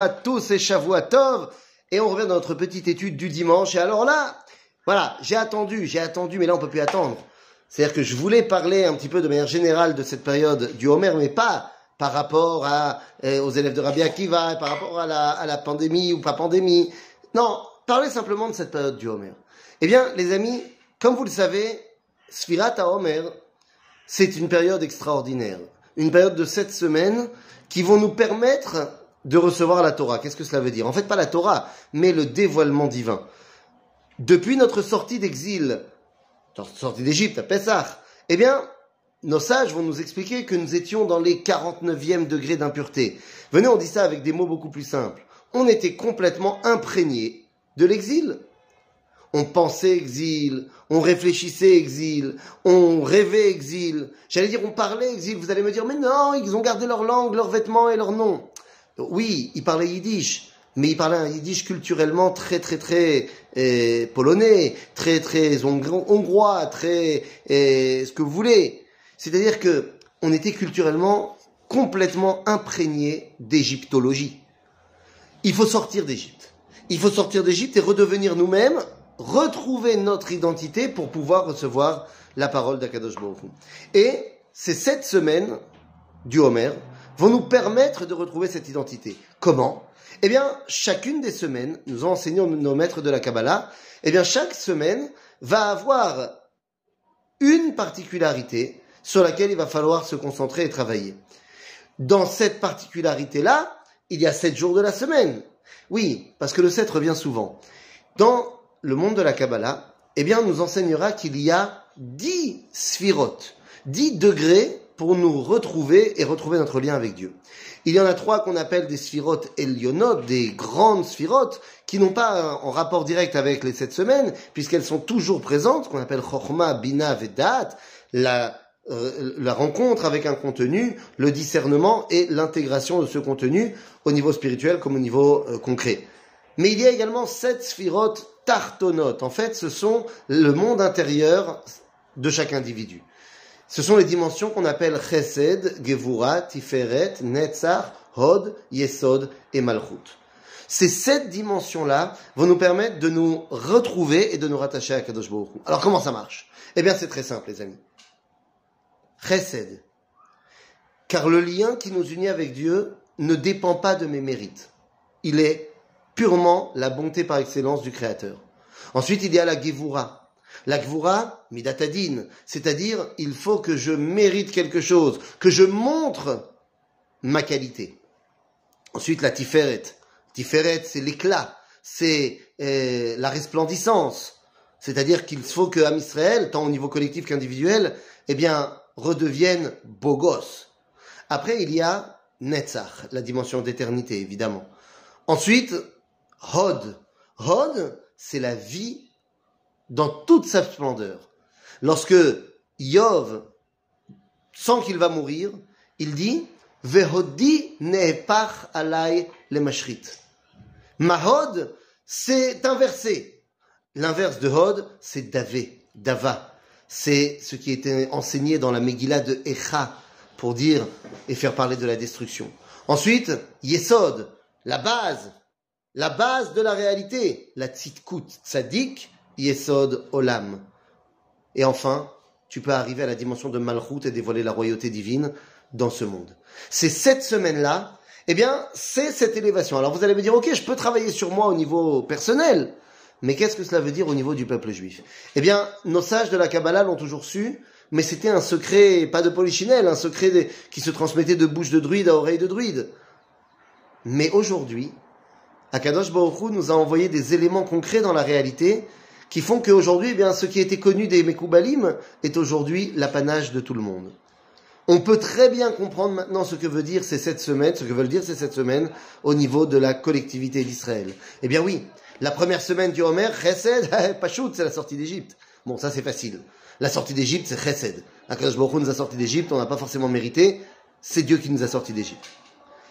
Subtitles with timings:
[0.00, 1.50] à tous et Shavuatov.
[1.90, 3.74] Et on revient dans notre petite étude du dimanche.
[3.74, 4.36] Et alors là,
[4.86, 7.16] voilà, j'ai attendu, j'ai attendu, mais là on peut plus attendre.
[7.68, 10.86] C'est-à-dire que je voulais parler un petit peu de manière générale de cette période du
[10.86, 15.06] Homer, mais pas par rapport à, euh, aux élèves de Rabbi Akiva, par rapport à
[15.06, 16.92] la, à la pandémie ou pas pandémie.
[17.34, 19.32] Non, parler simplement de cette période du Homer.
[19.80, 20.62] Eh bien, les amis,
[21.00, 21.80] comme vous le savez,
[22.30, 23.22] Sfirat à Homer,
[24.06, 25.58] c'est une période extraordinaire.
[25.96, 27.28] Une période de sept semaines
[27.68, 28.88] qui vont nous permettre
[29.24, 30.18] de recevoir la Torah.
[30.18, 30.86] Qu'est-ce que cela veut dire?
[30.86, 33.22] En fait, pas la Torah, mais le dévoilement divin.
[34.18, 35.80] Depuis notre sortie d'exil,
[36.74, 38.62] sortie d'Égypte à Pessah, eh bien,
[39.22, 43.20] nos sages vont nous expliquer que nous étions dans les 49e degrés d'impureté.
[43.52, 45.24] Venez, on dit ça avec des mots beaucoup plus simples.
[45.54, 47.44] On était complètement imprégnés
[47.76, 48.38] de l'exil.
[49.34, 54.10] On pensait exil, on réfléchissait exil, on rêvait exil.
[54.28, 55.36] J'allais dire on parlait exil.
[55.36, 58.12] Vous allez me dire mais non, ils ont gardé leur langue, leurs vêtements et leur
[58.12, 58.48] nom.
[58.98, 64.74] Oui, ils parlaient yiddish, mais ils parlaient un yiddish culturellement très très très euh, polonais,
[64.94, 68.84] très très hongrois, très euh, ce que vous voulez.
[69.16, 71.36] C'est-à-dire que on était culturellement
[71.68, 74.40] complètement imprégné d'égyptologie.
[75.44, 76.52] Il faut sortir d'Égypte.
[76.88, 78.80] Il faut sortir d'Égypte et redevenir nous-mêmes
[79.18, 83.38] retrouver notre identité pour pouvoir recevoir la parole d'Akadosh Baruch
[83.94, 85.58] Et ces sept semaines
[86.24, 86.70] du Homer
[87.18, 89.16] vont nous permettre de retrouver cette identité.
[89.40, 89.84] Comment?
[90.22, 93.70] Eh bien, chacune des semaines, nous enseignons nos maîtres de la Kabbalah,
[94.02, 95.10] eh bien, chaque semaine
[95.42, 96.30] va avoir
[97.40, 101.14] une particularité sur laquelle il va falloir se concentrer et travailler.
[101.98, 103.76] Dans cette particularité-là,
[104.10, 105.42] il y a sept jours de la semaine.
[105.90, 107.60] Oui, parce que le sept revient souvent.
[108.16, 113.56] Dans le monde de la Kabbalah, eh bien, nous enseignera qu'il y a dix sphirotes,
[113.86, 117.32] dix degrés pour nous retrouver et retrouver notre lien avec Dieu.
[117.86, 122.12] Il y en a trois qu'on appelle des sphirotes elionot, des grandes sphirotes, qui n'ont
[122.12, 126.74] pas en rapport direct avec les sept semaines, puisqu'elles sont toujours présentes, qu'on appelle chorma,
[126.74, 127.70] bina, vedat,
[128.12, 128.58] la,
[128.90, 134.32] euh, la rencontre avec un contenu, le discernement et l'intégration de ce contenu au niveau
[134.32, 136.00] spirituel comme au niveau euh, concret.
[136.56, 139.22] Mais il y a également sept sphirotes tartonotes.
[139.22, 141.62] En fait, ce sont le monde intérieur
[142.16, 143.02] de chaque individu.
[143.68, 150.16] Ce sont les dimensions qu'on appelle Chesed, Gevura, Tiferet, Netzach, Hod, Yesod et Malchut.
[150.66, 155.30] Ces sept dimensions-là vont nous permettre de nous retrouver et de nous rattacher à Kadosh
[155.30, 156.50] Baruch Alors comment ça marche?
[156.76, 157.78] Eh bien c'est très simple les amis.
[159.22, 159.82] Chesed.
[161.06, 164.70] Car le lien qui nous unit avec Dieu ne dépend pas de mes mérites.
[165.22, 165.72] Il est
[166.14, 168.38] purement la bonté par excellence du Créateur.
[168.94, 170.17] Ensuite, il y a la Gevura.
[170.66, 176.54] La Gevura, midatadine, c'est-à-dire il faut que je mérite quelque chose, que je montre
[177.22, 177.98] ma qualité.
[178.94, 179.82] Ensuite, la Tiferet.
[180.34, 184.34] Tiferet, c'est l'éclat, c'est euh, la resplendissance.
[184.80, 187.96] C'est-à-dire qu'il faut que Israël, tant au niveau collectif qu'individuel,
[188.28, 190.68] eh bien, redevienne beau gosse.
[191.28, 194.68] Après, il y a Netzach, la dimension d'éternité, évidemment.
[195.26, 195.74] Ensuite,
[196.54, 196.98] Hod.
[197.38, 199.07] Hod, c'est la vie
[199.90, 201.18] dans toute sa splendeur.
[201.82, 202.14] Lorsque
[202.78, 203.44] Yov
[204.52, 205.50] sent qu'il va mourir,
[205.98, 206.46] il dit
[206.84, 210.02] Vehodi ne'epach alay le mashrit.
[210.98, 211.74] Mahod,
[212.06, 213.44] c'est inversé.
[213.94, 216.54] L'inverse de Hod, c'est Davé, Dava.
[216.86, 219.96] C'est ce qui était enseigné dans la Megillah de Echa
[220.36, 220.86] pour dire
[221.28, 222.50] et faire parler de la destruction.
[222.86, 223.32] Ensuite,
[223.62, 224.30] Yesod,
[224.64, 225.32] la base,
[225.94, 230.60] la base de la réalité, la tzitkut tzadik, yesod olam.
[231.54, 232.10] Et enfin,
[232.48, 235.32] tu peux arriver à la dimension de Malchut et dévoiler la royauté divine
[235.72, 236.36] dans ce monde.
[236.70, 239.78] Ces sept semaines-là, eh bien, c'est cette élévation.
[239.78, 242.74] Alors vous allez me dire, ok, je peux travailler sur moi au niveau personnel,
[243.22, 245.02] mais qu'est-ce que cela veut dire au niveau du peuple juif?
[245.34, 247.60] Eh bien, nos sages de la Kabbalah l'ont toujours su,
[247.90, 251.80] mais c'était un secret, pas de polichinelle, un secret qui se transmettait de bouche de
[251.80, 252.90] druide à oreille de druide.
[254.04, 254.92] Mais aujourd'hui,
[255.72, 258.86] Akadosh Baruch nous a envoyé des éléments concrets dans la réalité
[259.30, 263.60] qui font qu'aujourd'hui, eh bien, ce qui était connu des Mekoubalim est aujourd'hui l'apanage de
[263.60, 264.10] tout le monde.
[264.90, 267.92] On peut très bien comprendre maintenant ce que veut dire ces sept semaines, ce que
[267.92, 268.88] veulent dire ces sept semaines
[269.22, 271.12] au niveau de la collectivité d'Israël.
[271.42, 271.84] Eh bien oui,
[272.22, 273.90] la première semaine du Homer, Chesed,
[274.20, 275.36] Pachout, c'est la sortie d'Égypte.
[275.66, 276.40] Bon, ça c'est facile.
[276.80, 278.02] La sortie d'Égypte, c'est Chesed.
[278.30, 280.62] Akadosh Baruch nous a sorti d'Égypte, on n'a pas forcément mérité,
[281.02, 282.24] c'est Dieu qui nous a sorti d'Égypte.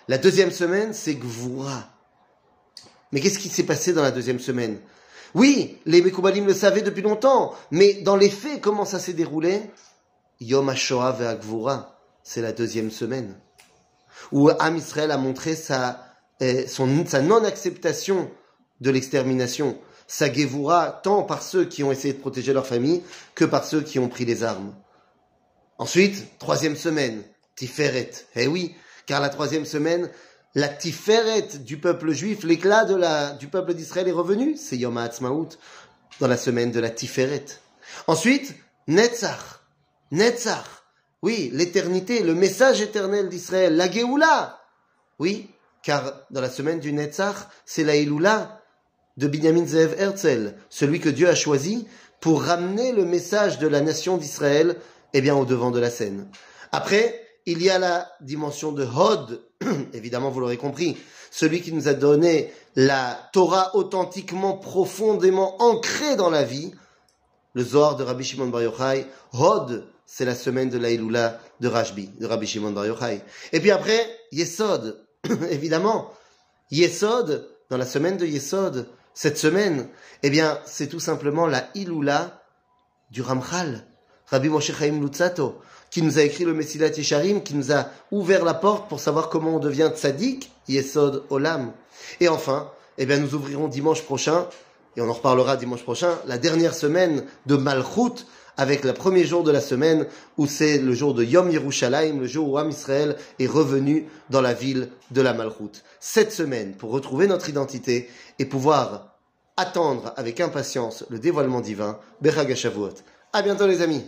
[0.08, 1.90] La deuxième semaine, c'est Gvura.
[3.12, 4.78] Mais qu'est-ce qui s'est passé dans la deuxième semaine?
[5.36, 9.62] Oui, les Mekoubalim le savaient depuis longtemps, mais dans les faits, comment ça s'est déroulé?
[10.40, 13.36] Yom HaShoah ve'Agvura, c'est la deuxième semaine,
[14.32, 16.04] où Am Israël a montré sa
[16.68, 18.30] sa non-acceptation
[18.80, 23.02] de l'extermination, sa gévoura, tant par ceux qui ont essayé de protéger leur famille
[23.34, 24.76] que par ceux qui ont pris les armes.
[25.80, 27.24] Ensuite, troisième semaine,
[27.56, 28.12] Tiferet.
[28.36, 28.76] Eh oui,
[29.08, 30.10] car la troisième semaine,
[30.56, 34.56] la Tiferet du peuple juif, l'éclat de la, du peuple d'Israël est revenu.
[34.58, 35.50] C'est Yom HaAtzmaut,
[36.20, 37.46] dans la semaine de la Tiferet.
[38.08, 38.56] Ensuite,
[38.88, 39.62] Netzach.
[40.12, 40.66] Netzach.
[41.22, 44.62] Oui, l'éternité, le message éternel d'Israël, la Géoula.
[45.20, 45.50] Oui,
[45.84, 47.36] car dans la semaine du Netzach,
[47.66, 48.62] c'est la Iloula
[49.18, 51.88] de Binyamin Zev Herzl, celui que Dieu a choisi
[52.20, 54.78] pour ramener le message de la nation d'Israël
[55.14, 56.28] eh bien, au devant de la scène.
[56.72, 59.42] Après, il y a la dimension de Hod,
[59.94, 60.98] évidemment vous l'aurez compris,
[61.32, 66.74] celui qui nous a donné la Torah authentiquement, profondément ancrée dans la vie,
[67.54, 69.08] le Zohar de Rabbi Shimon Bar Yochai.
[69.34, 73.22] Hod, c'est la semaine de l'Aïloula de Rajbi, de Rabbi Shimon Bar Yochai.
[73.54, 75.04] Et puis après, Yesod,
[75.50, 76.12] évidemment.
[76.70, 79.88] Yesod, dans la semaine de Yesod, cette semaine,
[80.22, 82.44] eh bien, c'est tout simplement la Iloula
[83.10, 83.88] du Ramchal,
[84.28, 88.44] Rabbi Moshe Chaim Lutzato, qui nous a écrit le Messilat Yesharim, qui nous a ouvert
[88.44, 91.72] la porte pour savoir comment on devient tzaddik, Yesod Olam.
[92.20, 94.48] Et enfin, eh bien, nous ouvrirons dimanche prochain,
[94.96, 98.26] et on en reparlera dimanche prochain, la dernière semaine de Malchut,
[98.58, 100.08] avec le premier jour de la semaine,
[100.38, 104.42] où c'est le jour de Yom Yerushalayim, le jour où Am Israël est revenu dans
[104.42, 105.84] la ville de la Malchut.
[106.00, 108.10] Cette semaine, pour retrouver notre identité
[108.40, 109.18] et pouvoir
[109.58, 112.56] attendre avec impatience le dévoilement divin, Berag
[113.34, 114.04] À bientôt les amis